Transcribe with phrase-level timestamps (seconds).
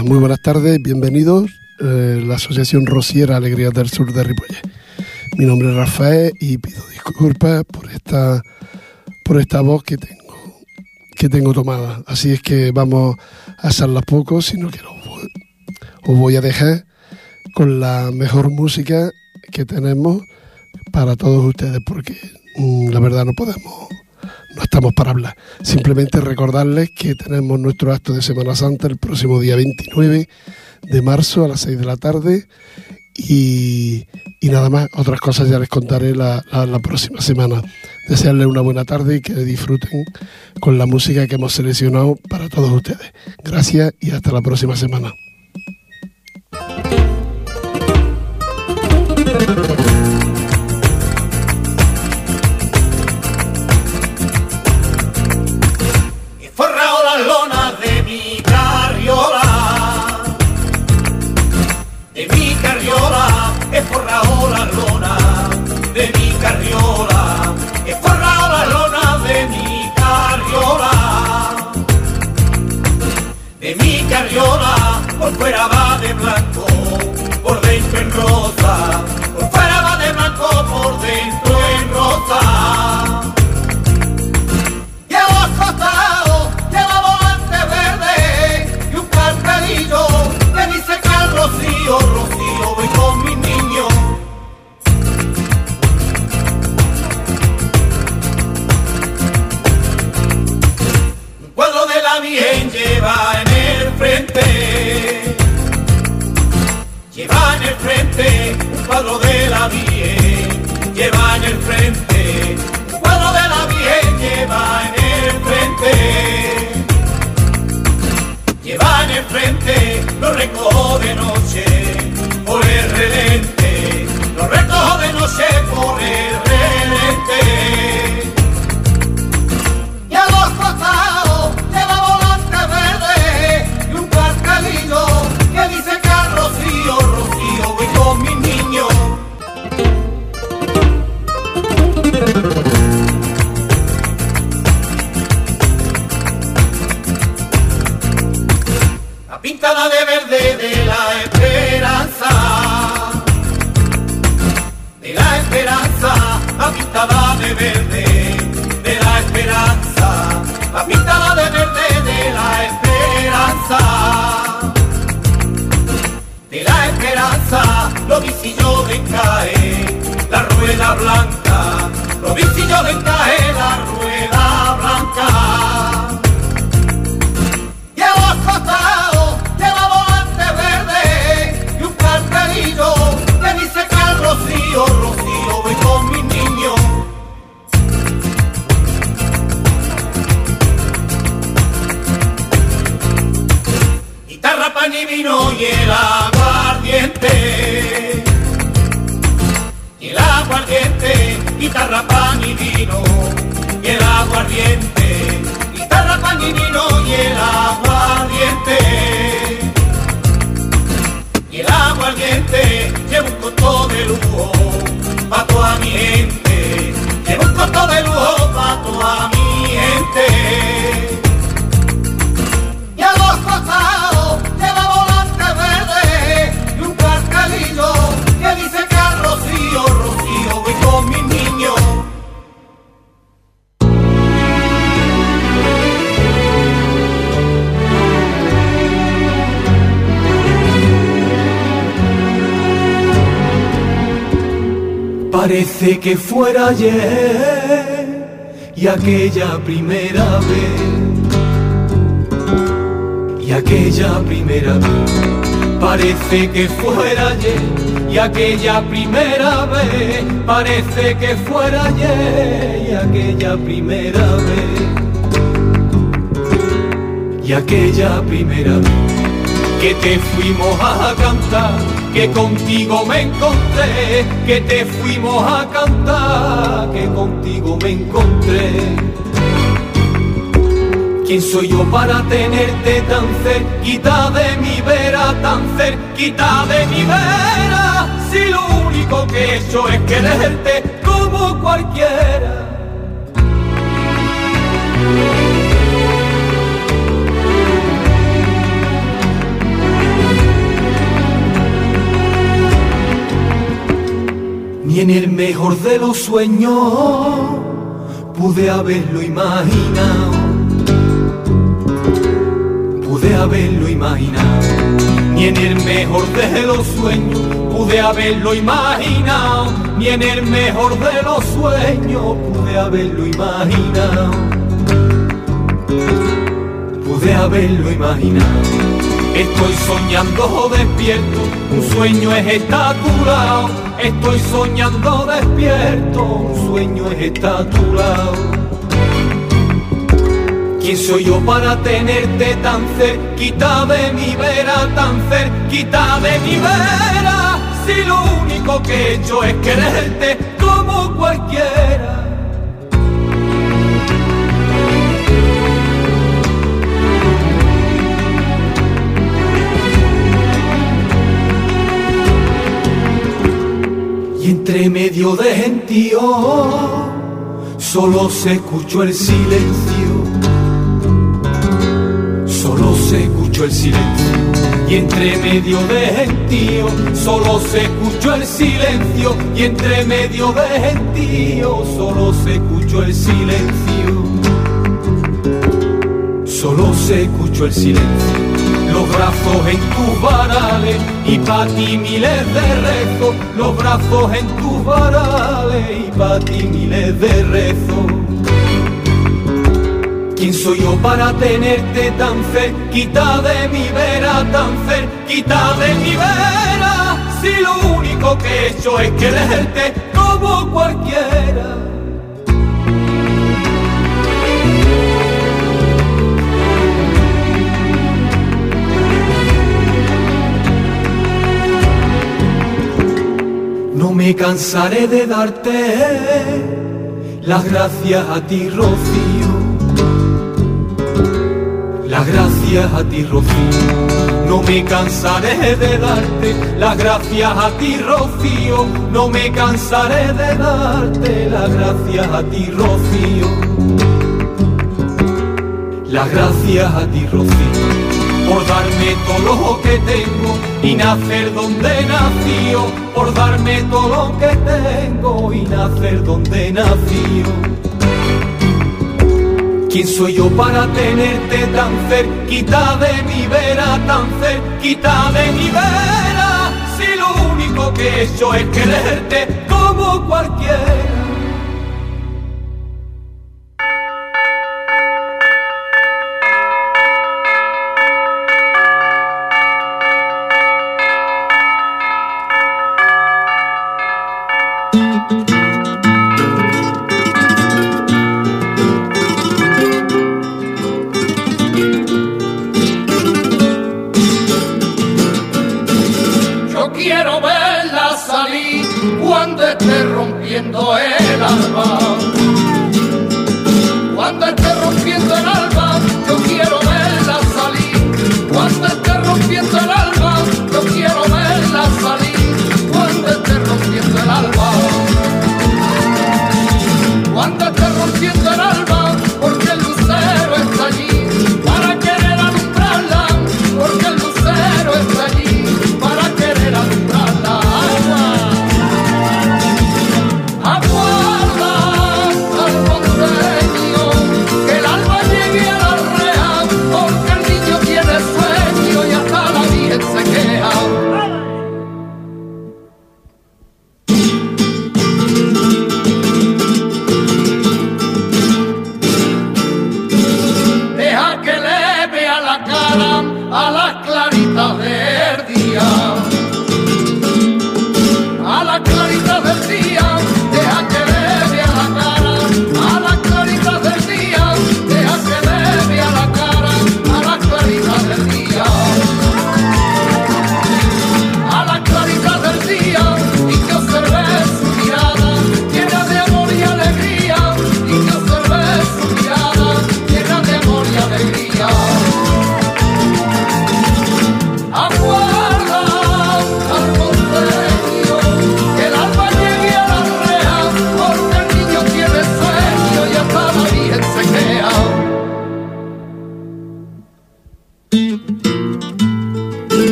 [0.00, 4.62] Muy buenas tardes, bienvenidos a eh, la Asociación Rociera Alegría del Sur de Ripollet.
[5.36, 8.42] Mi nombre es Rafael y pido disculpas por esta,
[9.22, 10.62] por esta voz que tengo,
[11.14, 12.02] que tengo tomada.
[12.06, 13.16] Así es que vamos
[13.58, 14.80] a hacerla poco, sino que
[16.04, 16.86] os voy a dejar
[17.54, 19.10] con la mejor música
[19.50, 20.22] que tenemos
[20.90, 22.16] para todos ustedes, porque
[22.56, 23.88] mm, la verdad no podemos
[24.54, 25.36] no estamos para hablar.
[25.62, 30.28] Simplemente recordarles que tenemos nuestro acto de Semana Santa el próximo día 29
[30.82, 32.46] de marzo a las 6 de la tarde
[33.14, 34.06] y,
[34.42, 37.62] nada más, otras cosas ya les contaré la, la, próxima semana.
[38.08, 40.04] Desearles una buena tarde y que disfruten
[40.60, 43.12] con la música que hemos seleccionado para todos ustedes.
[43.44, 45.14] Gracias y hasta la próxima semana.
[246.00, 248.24] Que fuera ayer
[248.74, 250.80] y aquella primera vez.
[253.46, 254.88] Y aquella primera vez.
[255.78, 257.60] Parece que fuera ayer
[258.10, 264.80] y aquella primera vez, parece que fuera ayer y aquella primera vez.
[267.44, 268.90] Y aquella primera vez
[269.80, 271.78] que te fuimos a cantar,
[272.12, 278.70] que contigo me encontré, que te fuimos a cantar, que contigo me encontré.
[281.26, 288.06] ¿Quién soy yo para tenerte tan cerquita de mi vera, tan cerquita de mi vera?
[288.30, 292.71] Si lo único que he hecho es quererte como cualquiera.
[304.92, 306.92] Ni en el mejor de los sueños
[308.38, 310.32] pude haberlo imaginado.
[313.08, 314.60] Pude haberlo imaginado,
[315.34, 317.40] ni en el mejor de los sueños
[317.74, 324.30] pude haberlo imaginado, ni en el mejor de los sueños pude haberlo imaginado.
[327.02, 328.81] Pude haberlo imaginado.
[329.34, 331.40] Estoy soñando despierto,
[331.70, 333.70] un sueño es estaturado.
[333.98, 338.34] Estoy soñando despierto, un sueño es estaturado.
[340.80, 347.58] ¿Quién soy yo para tenerte tan cerquita de mi vera, tan cerquita de mi vera?
[347.86, 352.21] Si lo único que he hecho es quererte como cualquiera.
[364.42, 366.20] Y entre medio de gentío
[367.78, 370.24] solo se escuchó el silencio.
[372.46, 374.26] Solo se escuchó el silencio.
[374.88, 379.36] Y entre medio de gentío solo se escuchó el silencio.
[379.54, 384.24] Y entre medio de gentío solo se escuchó el silencio.
[386.44, 388.41] Solo se escuchó el silencio
[388.92, 390.96] los brazos en tus varales
[391.26, 397.20] y pa' ti miles de rezos, los brazos en tus varales y pa' ti miles
[397.20, 398.22] de rezos.
[400.36, 407.16] ¿Quién soy yo para tenerte tan cerquita de mi vera, tan cerquita de mi vera?
[407.40, 411.81] Si lo único que he hecho es quererte como cualquiera.
[424.02, 425.78] No me cansaré de darte
[427.42, 429.50] las gracias a ti, Rocío.
[432.08, 434.48] Las gracias a ti, Rocío.
[434.48, 438.86] No me cansaré de darte las gracias a ti, Rocío.
[439.12, 443.46] No me cansaré de darte las gracias a ti, Rocío.
[446.06, 448.21] Las gracias a ti, Rocío
[448.52, 454.54] por darme todo lo que tengo y nacer donde nació, por darme todo lo que
[454.56, 457.44] tengo y nacer donde nació.
[459.90, 466.72] ¿Quién soy yo para tenerte tan cerquita de mi vera, tan cerquita de mi vera?
[466.96, 471.01] Si lo único que he hecho es quererte como cualquiera.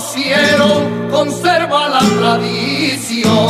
[0.00, 3.49] cielo, conserva la tradición.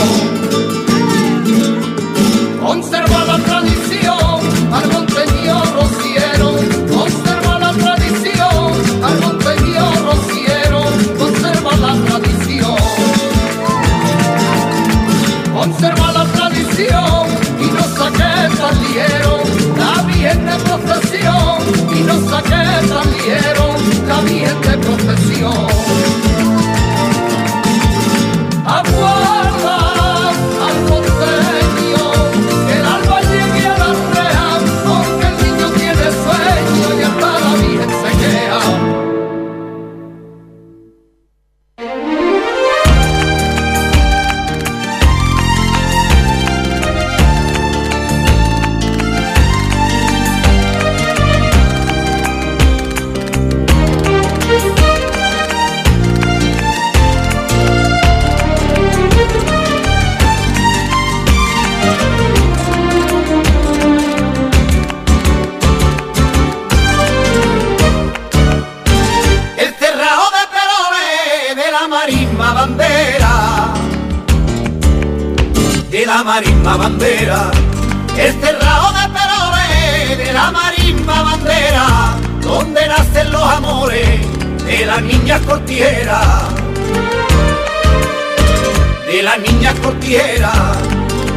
[89.70, 90.78] las cordilleras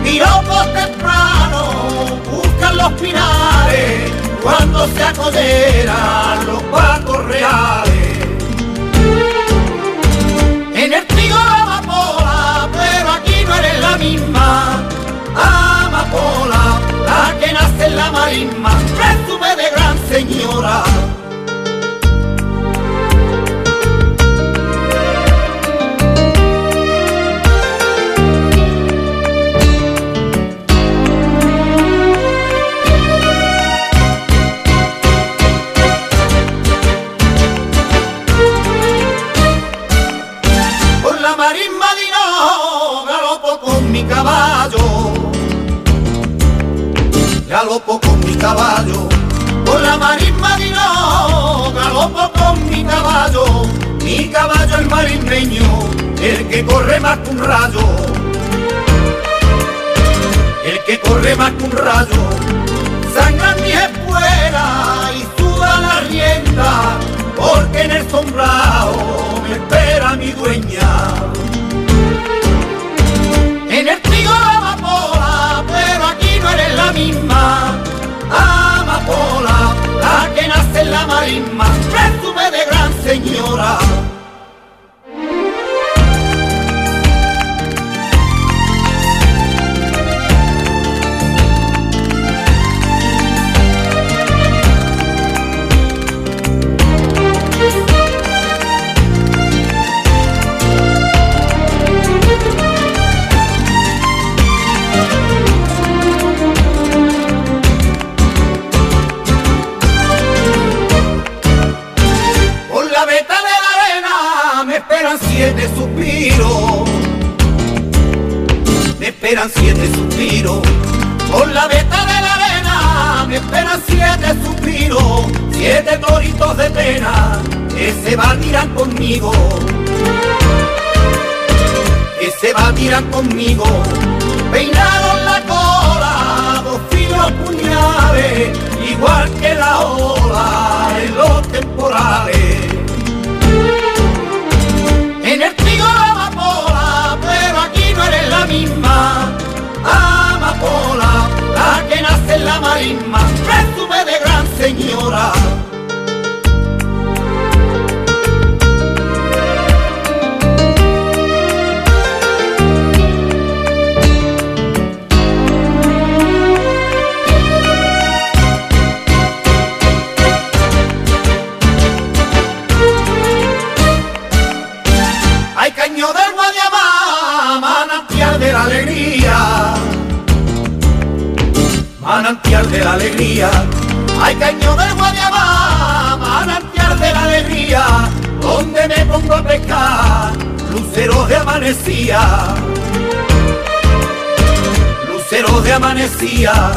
[0.04, 4.12] y por temprano buscan los pinares
[4.42, 8.18] cuando se acoderan los pacos reales.
[10.74, 14.84] En el trigo la amapola, pero aquí no eres la misma
[15.36, 18.83] amapola, la que nace en la marisma.
[48.44, 49.08] caballo,
[49.66, 53.46] por la marisma de no, galopo con mi caballo,
[54.04, 55.64] mi caballo el marismeño,
[56.22, 57.86] el que corre más que un rayo,
[60.66, 62.22] el que corre más que un rayo,
[63.16, 67.00] Sangra mis espuelas y suba la rienda,
[67.38, 70.90] porque en el sombrao me espera mi dueña.
[73.70, 77.73] En el trigo la vapola, pero aquí no eres la misma.
[80.94, 83.80] la marisma, presume de gran señora.
[191.54, 192.56] amanecía,
[195.08, 196.72] lucero de amanecía,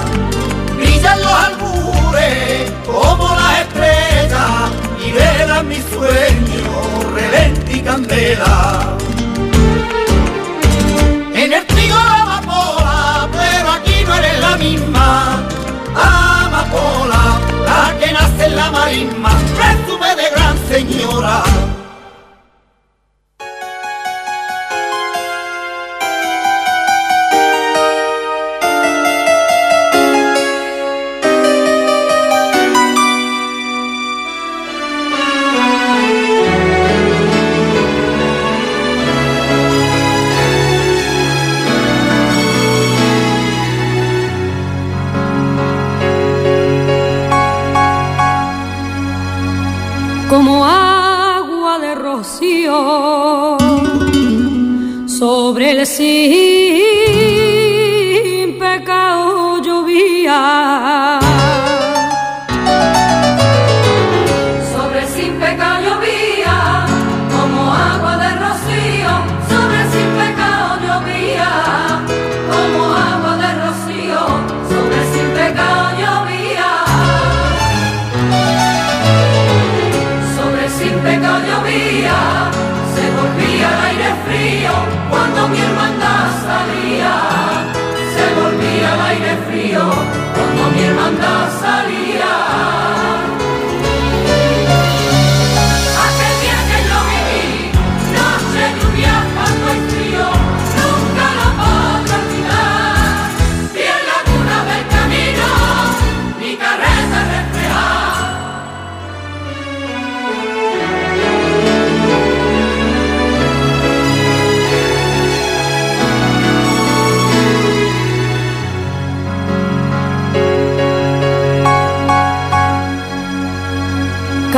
[0.77, 4.71] brillan los albures como las estrellas
[5.03, 8.97] y velan mis sueños, relente y candela.
[11.35, 15.43] En el trigo la amapola, pero aquí no eres la misma,
[15.95, 21.46] amapola, la que nace en la marisma, presume de gran señora.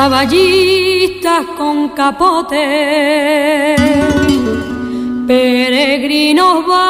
[0.09, 3.77] caballistas con capote,
[5.27, 6.88] peregrinos.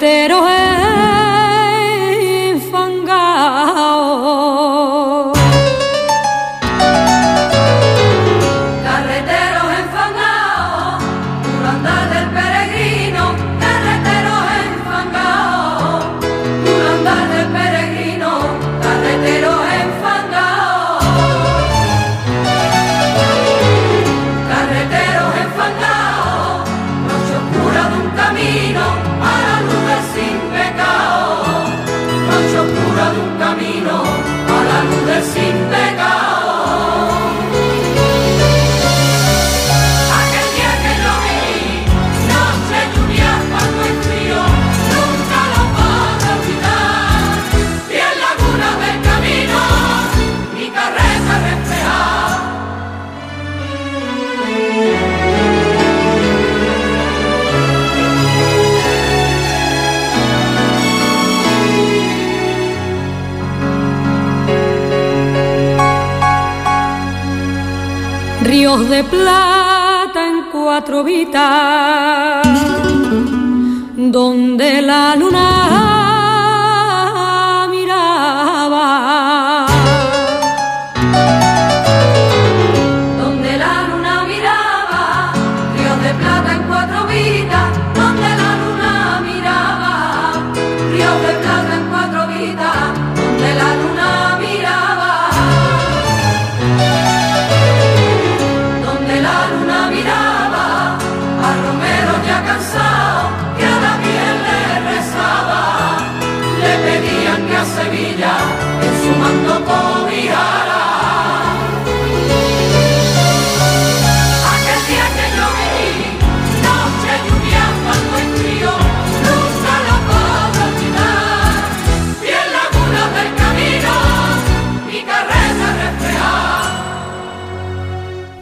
[0.00, 0.46] entero
[68.58, 72.44] ríos de plata en cuatro vitas,
[73.96, 75.87] donde la luna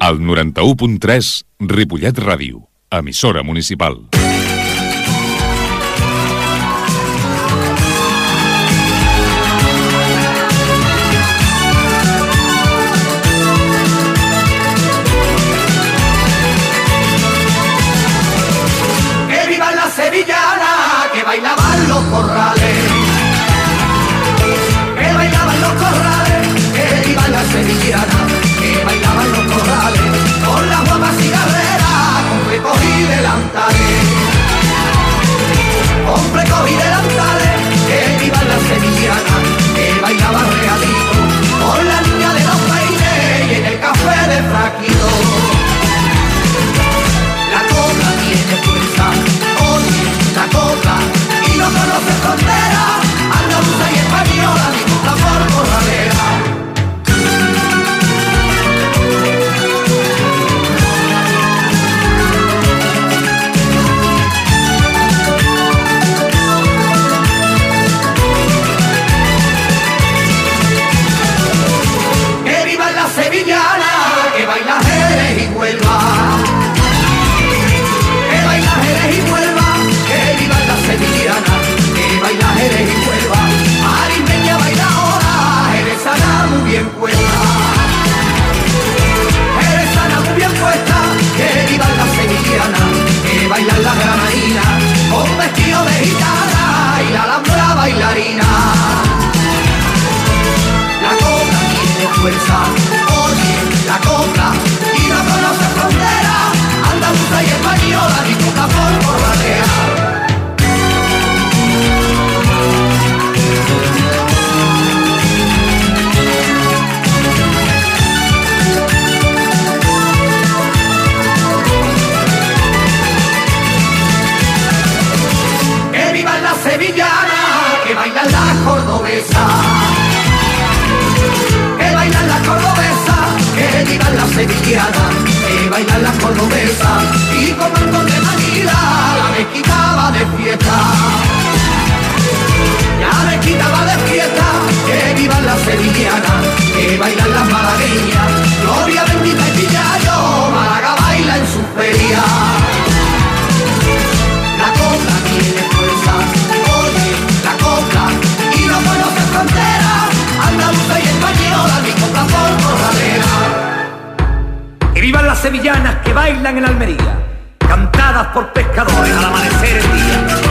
[0.06, 2.62] al 91.3 Ripollet Ràdio,
[2.94, 4.04] emissora municipal.
[128.16, 129.46] baila la cordobesa.
[131.78, 133.16] Que baila la cordobesa,
[133.54, 135.04] que viva la sevillana.
[135.46, 136.90] Que baila la cordobesa
[137.38, 138.78] y con mangos de Manila
[139.18, 140.76] la mexicana de fiesta.
[143.00, 144.46] La mezquita va de fiesta,
[144.86, 146.32] que viva la sevillana,
[146.74, 148.30] que bailan las malagueñas,
[148.62, 152.55] gloria bendita y pillayo, Málaga baila en su feria.
[165.46, 167.18] sevillanas que bailan en Almería,
[167.68, 170.45] cantadas por pescadores al amanecer el día.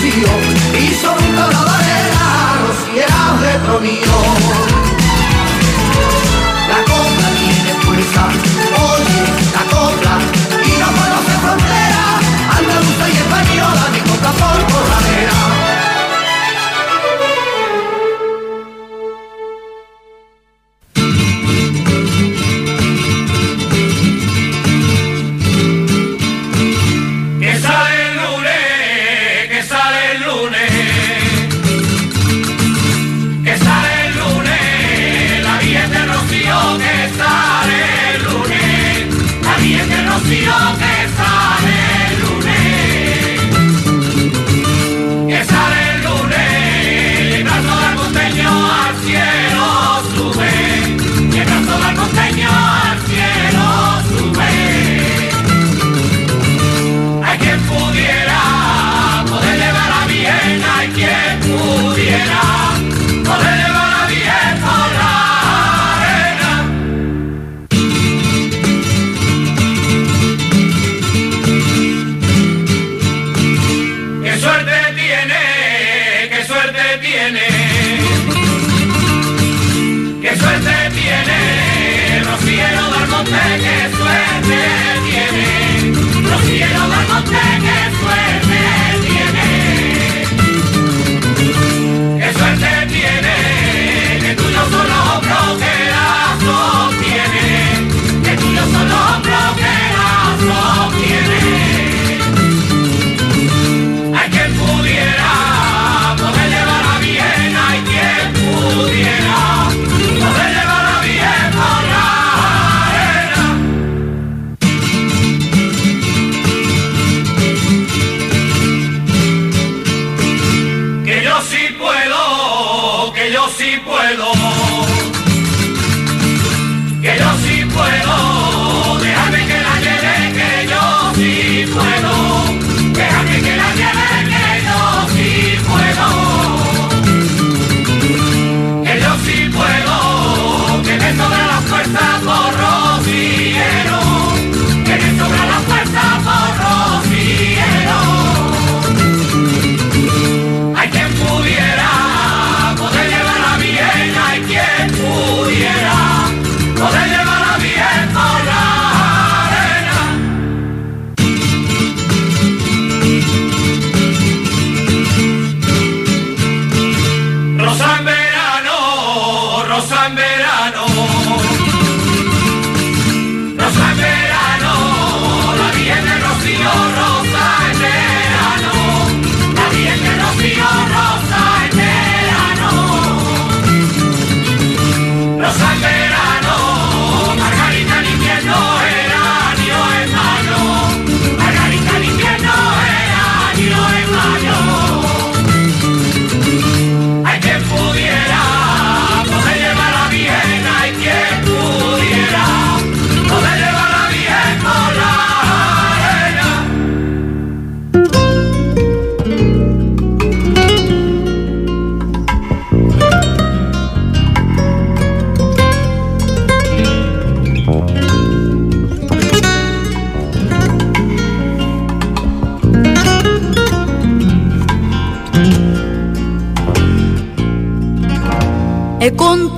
[0.00, 0.28] vacío
[0.78, 4.16] y son toda varela rocieras dentro mío.
[6.68, 8.59] La compra tiene fuerza.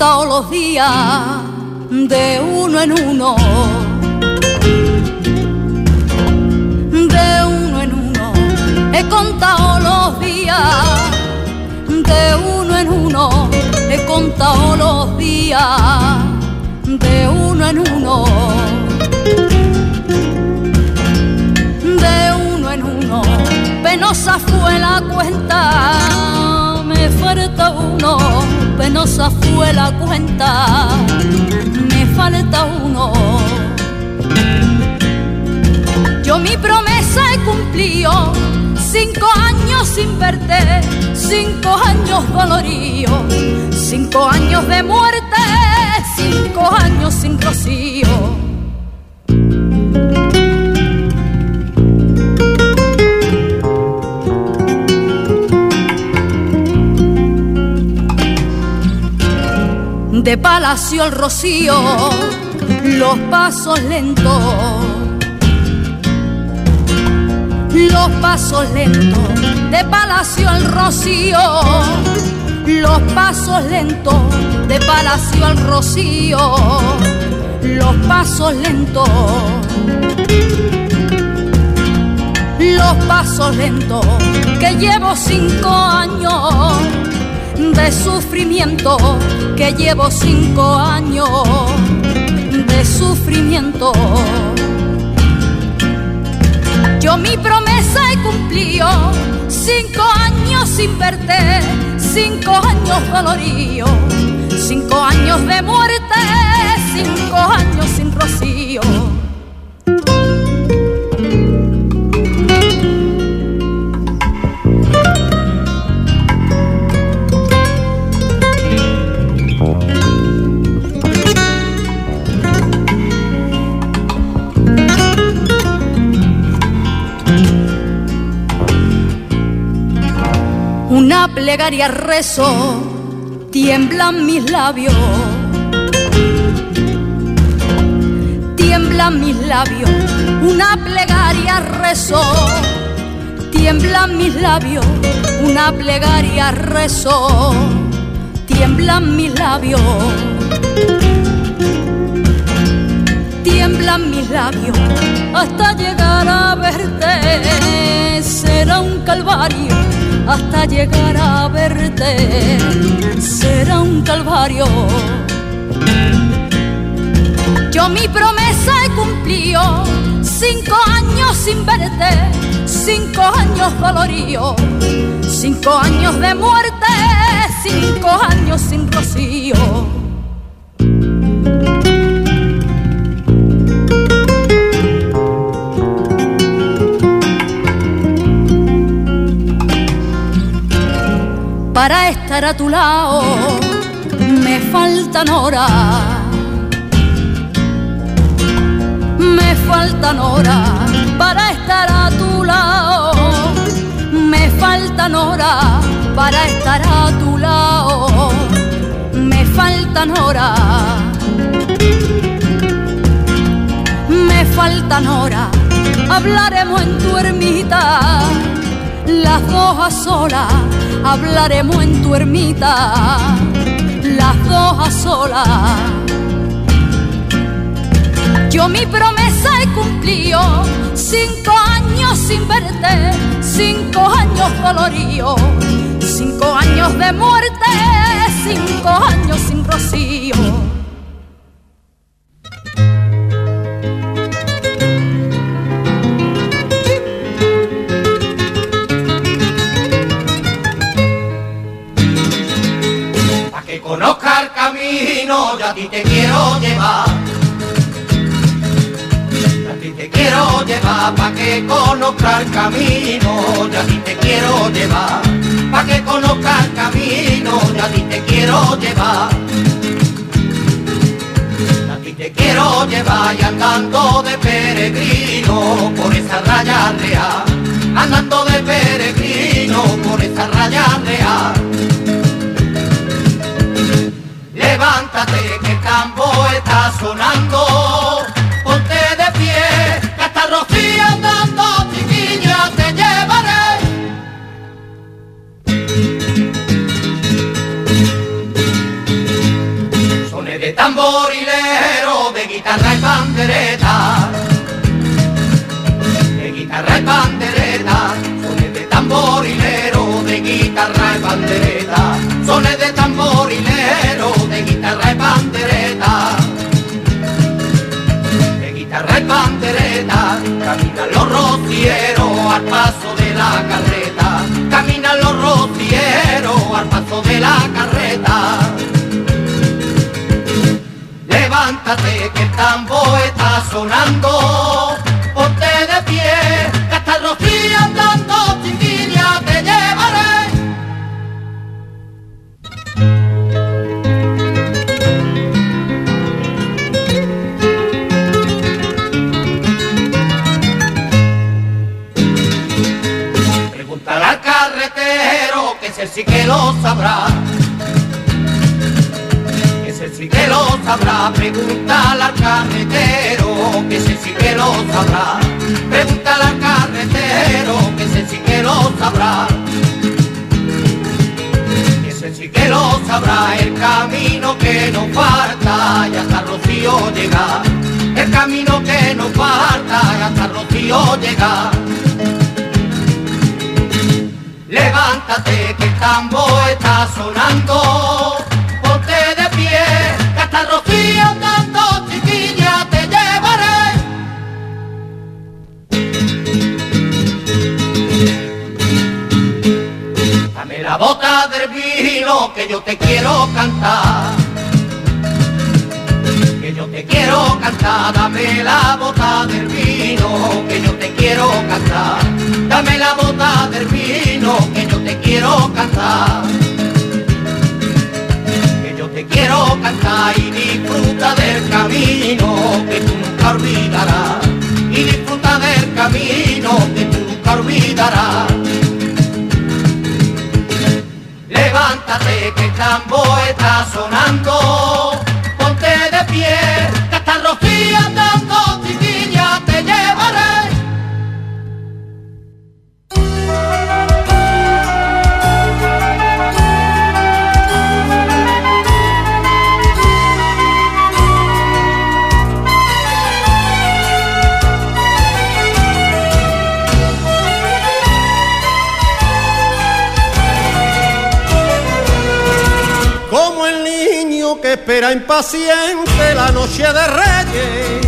[0.02, 0.90] Contado los días
[1.88, 3.36] de uno en uno,
[6.90, 8.32] de uno en uno.
[8.92, 10.58] He contado los días
[11.86, 13.48] de uno en uno.
[13.92, 15.62] He contado los días
[16.84, 18.24] de uno en uno.
[21.84, 23.22] De uno en uno.
[23.84, 26.00] Penosa fue la cuenta,
[27.34, 28.18] falta uno.
[28.76, 30.88] Penosa fue la cuenta,
[31.88, 33.12] me falta uno.
[36.22, 38.32] Yo mi promesa he cumplido,
[38.76, 40.82] cinco años sin verte,
[41.14, 43.10] cinco años dolorío,
[43.70, 45.42] cinco años de muerte,
[46.16, 48.42] cinco años sin rocío.
[60.22, 61.74] De palacio al rocío,
[62.82, 64.92] los pasos lentos
[67.74, 69.18] los pasos lentos
[69.70, 71.38] de palacio al rocío,
[72.66, 74.14] los pasos lentos
[74.68, 76.38] de palacio al rocío,
[77.62, 79.08] los pasos lentos,
[82.58, 84.06] los pasos lentos
[84.60, 86.76] que llevo cinco años
[87.56, 88.96] de sufrimiento,
[89.62, 91.28] que llevo cinco años
[92.50, 93.92] de sufrimiento.
[97.00, 98.88] Yo mi promesa he cumplido,
[99.46, 101.60] cinco años sin verte,
[101.96, 103.86] cinco años dolorío,
[104.50, 106.20] cinco años de muerte,
[106.92, 108.80] cinco años sin rocío.
[131.28, 132.46] Plegaria rezo,
[133.50, 134.94] tiemblan mis labios.
[138.56, 139.90] Tiemblan mis labios,
[140.42, 142.20] una plegaria rezo.
[143.50, 144.84] Tiemblan mis labios,
[145.44, 147.54] una plegaria rezo.
[148.46, 149.80] Tiemblan mis labios.
[153.44, 154.78] Tiemblan mis labios
[155.34, 158.22] hasta llegar a verte.
[158.22, 162.58] Será un calvario hasta llegar a verte.
[163.20, 164.66] Será un calvario.
[167.70, 169.84] Yo mi promesa he cumplido,
[170.22, 172.10] cinco años sin verte,
[172.66, 174.54] cinco años dolorío,
[175.26, 176.92] cinco años de muerte,
[177.62, 179.54] cinco años sin rocío.
[191.72, 193.22] Para estar a tu lado
[194.52, 195.70] me faltan horas.
[199.18, 200.68] Me faltan horas
[201.18, 203.12] para estar a tu lado.
[204.12, 208.30] Me faltan horas para estar a tu lado.
[209.14, 210.60] Me faltan horas.
[214.08, 215.48] Me faltan horas.
[216.10, 218.22] Hablaremos en tu ermita.
[219.06, 220.52] Las dos a solas.
[221.04, 223.18] Hablaremos en tu ermita.
[224.02, 226.02] Las dos a solas.
[228.50, 230.40] Yo mi promesa he cumplido,
[230.94, 235.40] cinco años sin verte, cinco años doloridos,
[236.00, 237.70] cinco años de muerte,
[238.44, 240.81] cinco años sin rocío.
[255.22, 257.08] Camino, yo a ti te quiero llevar.
[259.70, 264.68] A ti te quiero llevar, pa' que conozca el camino, yo a ti te quiero
[264.70, 265.22] llevar.
[265.70, 269.30] Pa' que conozca el camino, yo a ti te quiero llevar.
[271.92, 277.44] A ti te quiero llevar y andando de peregrino por esa raya real.
[277.96, 281.61] Andando de peregrino por esa raya real.
[284.82, 288.26] Levántate que el tambor está sonando,
[321.74, 328.58] al paso de la carreta, caminan los rocieros al paso de la carreta.
[331.28, 334.91] Levántate que el tambor está sonando,
[356.02, 357.28] ese sí que lo sabrá.
[359.86, 361.32] Ese sí que lo sabrá.
[361.32, 365.38] Pregúntale al carretero, que ese sí que lo sabrá.
[365.90, 369.46] Pregúntale al carretero, que ese sí que lo sabrá.
[372.08, 373.56] Ese sí que lo sabrá.
[373.60, 377.62] El camino que nos falta y hasta Rocío llega.
[378.16, 381.70] El camino que nos falta y hasta Rocío llega.
[384.72, 388.38] Levántate que el tambor está sonando,
[388.82, 389.84] ponte de pie,
[390.34, 393.80] que hasta el rocío andando, chiquilla, te llevaré.
[400.54, 404.41] Dame la bota del vino que yo te quiero cantar.
[407.08, 412.20] Quiero cantar, dame la bota del vino, que yo te quiero cantar.
[412.68, 416.42] Dame la bota del vino, que yo te quiero cantar.
[418.82, 424.46] Que yo te quiero cantar y disfruta del camino que tú nunca olvidarás.
[424.90, 428.52] Y disfruta del camino que tú nunca olvidarás.
[431.48, 435.11] Levántate que el tambor está sonando,
[464.72, 468.06] espera impaciente la noche de Reyes.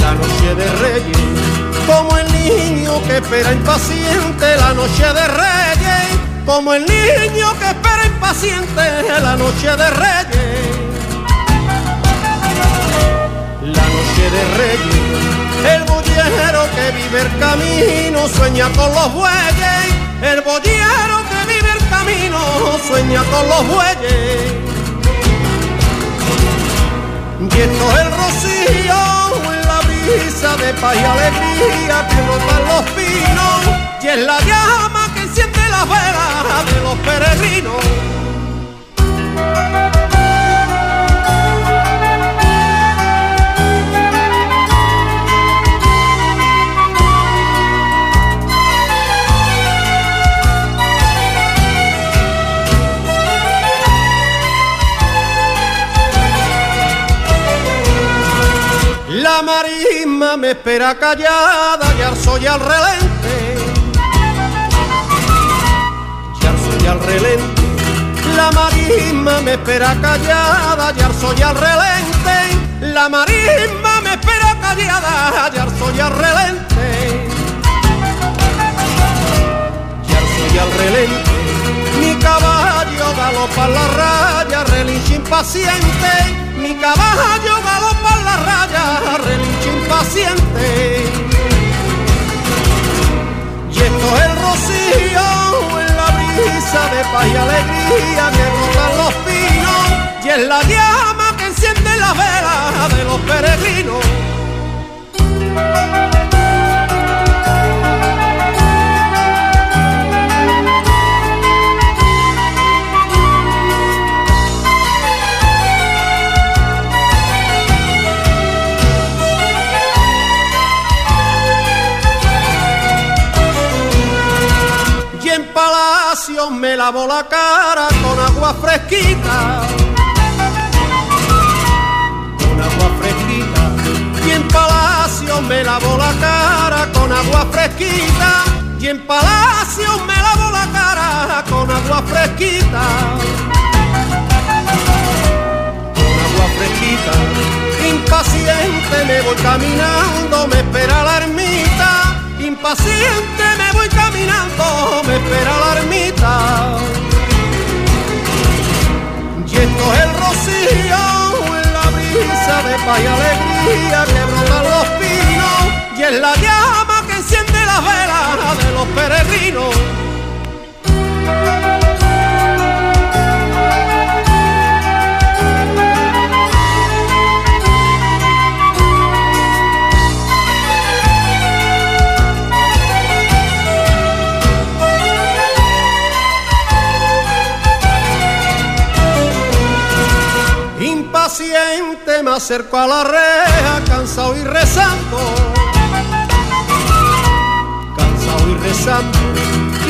[0.00, 1.18] La noche de Reyes,
[1.86, 8.04] como el niño que espera impaciente la noche de Reyes, como el niño que espera
[8.06, 8.82] impaciente
[9.22, 10.76] la noche de Reyes.
[13.62, 20.40] La noche de Reyes, el bollero que vive el camino sueña con los bueyes, el
[20.40, 21.21] bollero
[22.04, 22.38] camino
[22.86, 24.52] sueña con los bueyes.
[27.40, 29.00] Y esto es el rocío
[29.52, 33.58] en la brisa de paz y alegría que rotan los pinos.
[34.02, 37.84] Y es la llama que enciende las velas de los peregrinos.
[59.44, 63.56] La marisma me espera callada y al soy al relente.
[66.40, 67.62] Y al soy al relente.
[68.36, 72.92] La marisma me espera callada y al soy al relente.
[72.94, 77.30] La marisma me espera callada y al soy al relente.
[80.06, 81.30] Y al soy al relente.
[81.98, 86.41] Mi caballo galopa la raya, relincha impaciente.
[86.62, 88.84] Mi caballo galopa en la raya,
[89.18, 90.66] relincha impaciente.
[93.72, 95.26] Y esto es el rocío
[95.80, 99.82] en la brisa de paz alegría que rotan los pinos.
[100.24, 104.04] Y es la llama que enciende la vela de los peregrinos.
[126.28, 129.62] Me lavo la cara con agua fresquita.
[132.38, 134.24] Con agua fresquita.
[134.24, 138.44] Y en palacio me lavo la cara con agua fresquita.
[138.78, 142.82] Y en palacio me lavo la cara con agua fresquita.
[145.96, 147.12] Con agua fresquita.
[147.88, 151.81] Impaciente me voy caminando, me espera la ermita.
[152.62, 156.78] Impaciente me voy caminando, me espera la ermita.
[159.48, 161.02] Y esto es el rocío
[161.58, 165.62] en la brisa de paz y alegría que brotan los pinos.
[165.98, 169.74] Y es la llama que enciende las velas de los peregrinos.
[192.42, 195.18] Acerco a la reja, cansado y rezando.
[197.96, 199.18] Cansado y rezando.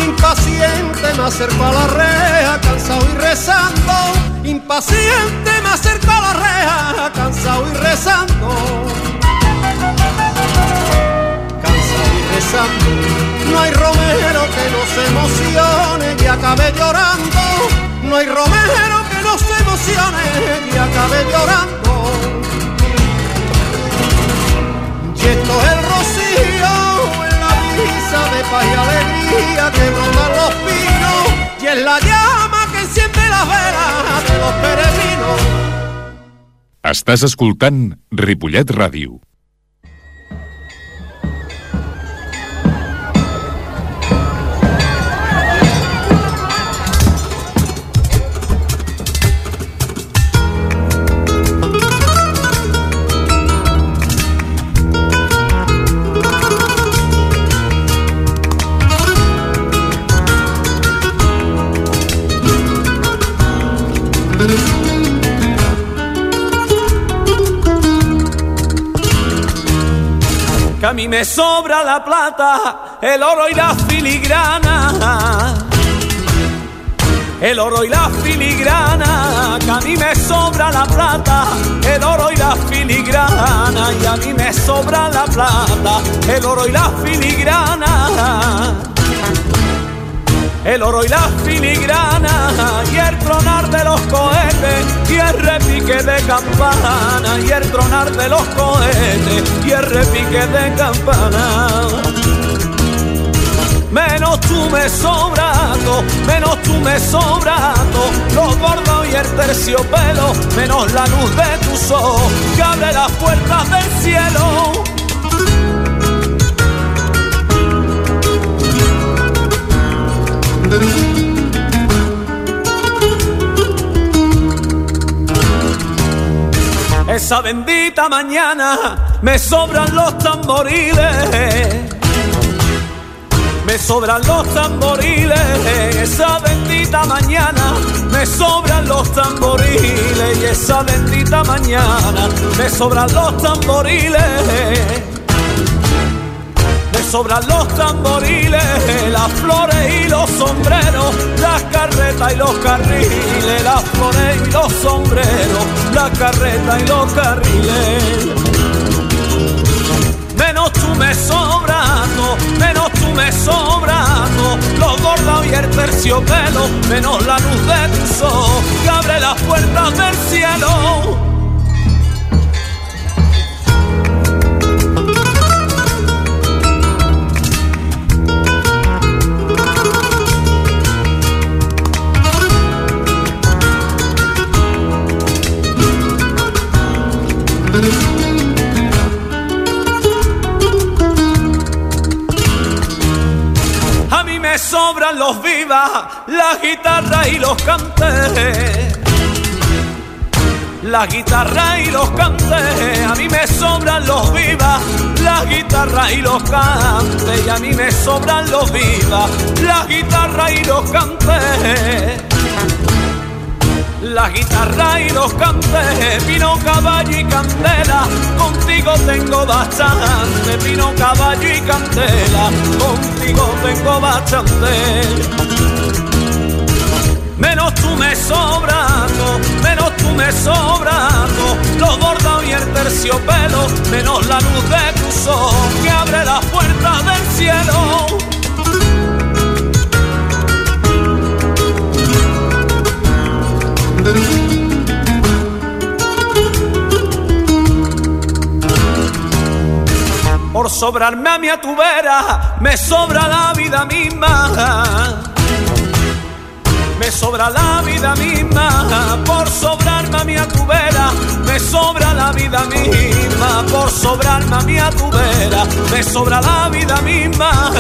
[0.05, 3.93] Impaciente me acerco a la reja, cansado y rezando.
[4.45, 8.49] Impaciente me acerco a la reja, cansado y rezando.
[11.63, 13.51] Cansado y rezando.
[13.51, 17.41] No hay romero que no se emocione y acabe llorando.
[18.03, 21.93] No hay romero que no se emocione y acabe llorando.
[25.17, 26.75] Y esto es el rocío
[27.25, 31.63] en la brisa de paz y alegría que brotan los pinos.
[31.63, 35.41] Y es la llama que enciende las velas de los peregrinos.
[36.83, 39.21] Estàs escoltant Ripollet Ràdio.
[70.93, 75.55] A mí me sobra la plata, el oro y la filigrana.
[77.41, 81.47] El oro y la filigrana, que a mí me sobra la plata,
[81.83, 86.73] el oro y la filigrana, y a mí me sobra la plata, el oro y
[86.73, 88.92] la filigrana.
[90.65, 96.23] El oro y la filigrana y el tronar de los cohetes y el repique de
[96.23, 101.89] campana y el tronar de los cohetes y el repique de campana.
[103.91, 111.07] Menos tú me sobrato, menos tú me sobrato, los gordos y el terciopelo, menos la
[111.09, 112.23] luz de tu sol
[112.57, 114.92] que abre las puertas del cielo.
[127.09, 131.93] Esa bendita mañana me sobran los tamboriles.
[133.67, 135.39] Me sobran los tamboriles,
[135.97, 137.75] esa bendita mañana,
[138.11, 145.12] me sobran los tamboriles, y esa bendita mañana, me sobran los tamboriles
[147.13, 154.41] sobran los tamboriles, las flores y los sombreros, las carretas y los carriles, las flores
[154.43, 158.03] y los sombreros, la carreta y los carriles.
[160.39, 167.39] Menos tú me sobrando, menos tú me sobrando, los bordados y el terciopelo, menos la
[167.41, 171.32] luz de sol que abre las puertas del cielo.
[196.27, 198.99] La guitarra y los cantes.
[200.83, 204.83] La guitarra y los cantes, a mí me sobran los vivas,
[205.23, 209.31] la guitarra y los cantes, y a mí me sobran los vivas,
[209.63, 212.23] la guitarra y los cantes.
[214.03, 221.61] La guitarra y los cantes, vino caballo y candela, contigo tengo bastante, vino caballo y
[221.61, 225.52] candela, contigo tengo bastante.
[227.43, 234.39] Menos tú me sobrando, menos tú me sobrando, los bordados y el terciopelo, menos la
[234.41, 238.07] luz de tu sol que abre las puertas del cielo.
[250.53, 255.32] Por sobrarme a mi a tu vera, me sobra la vida misma.
[257.13, 261.13] Me sobra la vida misma, por sobrarme a mi a tu vera,
[261.45, 266.71] me sobra la vida misma, por sobrarme a mi a tu vera, me sobra la
[266.71, 267.71] vida misma.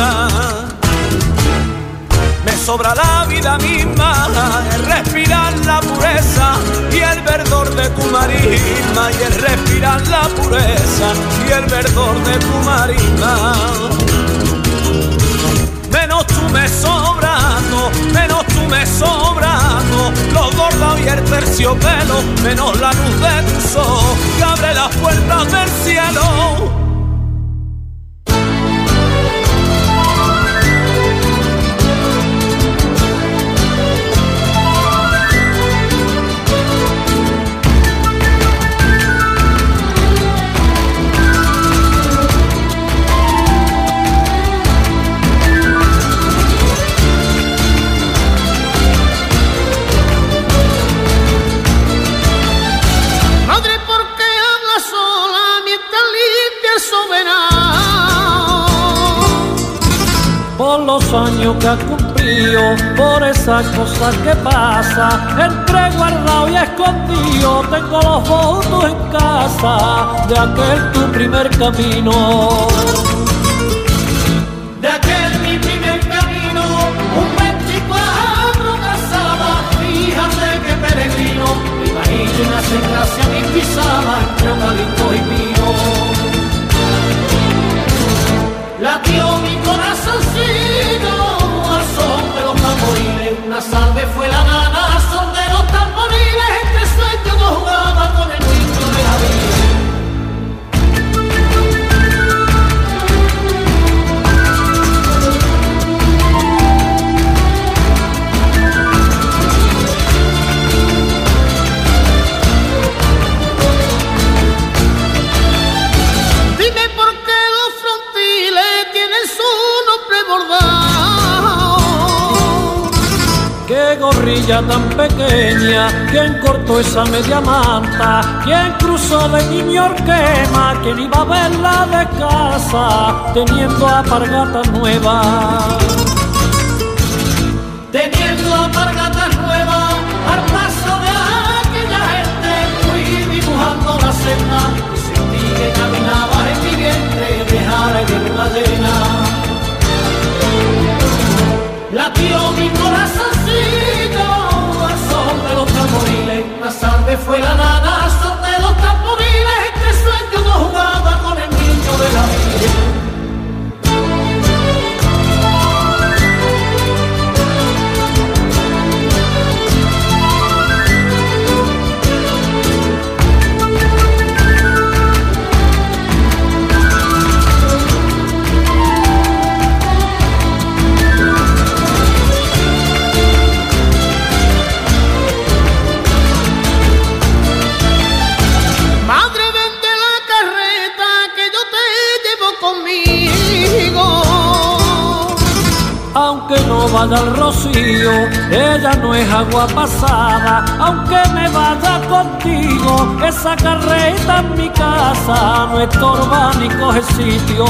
[2.45, 4.29] Me sobra la vida misma,
[4.75, 6.53] el respirar la pureza
[6.93, 11.15] y el verdor de tu marisma, y el respirar la pureza
[11.49, 14.12] y el verdor de tu marisma.
[16.53, 23.53] Me sobrando, menos tú me sobrando, los bordados y el terciopelo, menos la luz de
[23.53, 26.92] tu sol que abre las puertas del cielo.
[60.93, 62.61] Los años que ha cumplido,
[62.97, 65.09] por esas cosas que pasa,
[65.47, 69.75] entre guardado y escondido, tengo los votos en casa
[70.29, 72.13] de aquel tu primer camino.
[74.83, 76.63] De aquel mi primer camino,
[77.23, 81.47] un 24 casaba, fíjate que peregrino,
[81.91, 85.67] imagina sin gracia mi pisada entre eucalipto y pino.
[88.83, 89.62] Latió mi
[126.11, 132.03] quien cortó esa media manta, quien cruzó de niño Orquema, quien iba a verla de
[132.19, 135.79] casa, teniendo apargata nueva.
[137.91, 139.95] Teniendo alpargatas nuevas
[140.33, 141.11] al paso de
[141.61, 142.53] aquella gente,
[142.85, 143.05] fui
[143.35, 144.61] dibujando la senda
[144.95, 148.95] y sentí que caminaba en mi vientre, dejara de la arena.
[151.93, 153.22] Latió mi corazoncito
[157.13, 157.92] tarde fue la nada
[196.73, 198.13] no vaya al rocío,
[198.51, 202.93] ella no es agua pasada, aunque me vaya contigo,
[203.27, 207.67] esa carreta en mi casa no estorba ni coge sitio.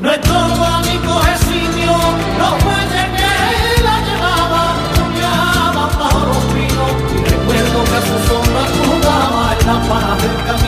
[0.00, 1.92] No estorba ni coge sitio,
[2.40, 3.34] los bueyes que
[3.86, 4.62] la llevaba,
[4.94, 10.36] caminaban bajo los pinos, y recuerdo que a su sombra jugaba en las paras del
[10.46, 10.67] camino.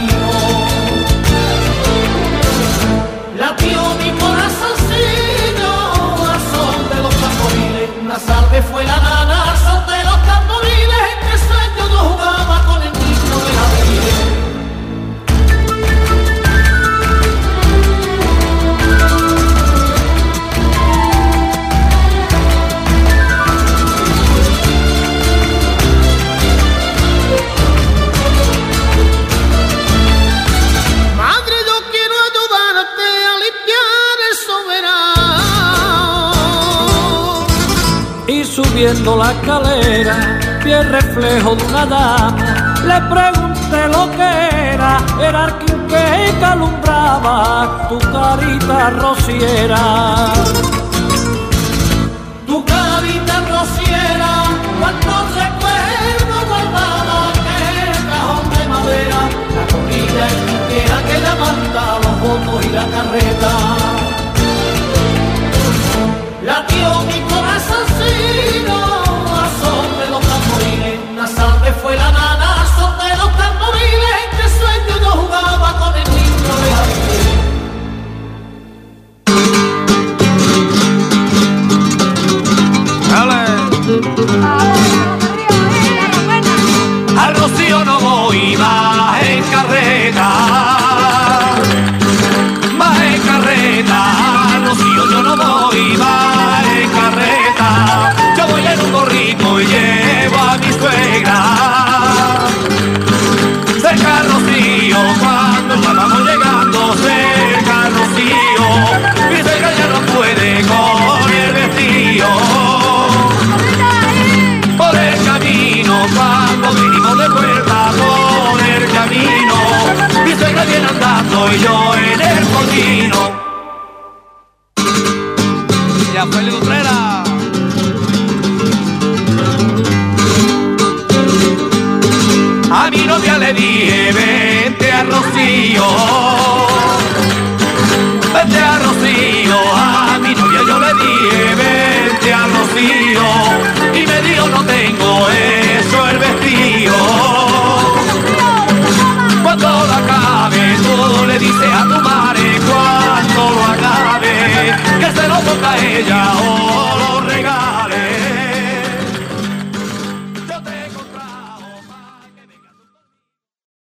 [38.81, 40.17] Subiendo la escalera,
[40.65, 42.75] vi el reflejo de una dama.
[42.87, 44.31] Le pregunté lo que
[44.73, 45.53] era, era el
[45.87, 50.33] que alumbraba tu carita rociera.
[52.47, 54.31] Tu carita rociera,
[54.81, 59.21] cuántos recuerdos guardaba aquel cajón de madera,
[59.57, 63.53] la comida entera que la manta, los votos y la carreta.
[66.43, 67.30] Latió mi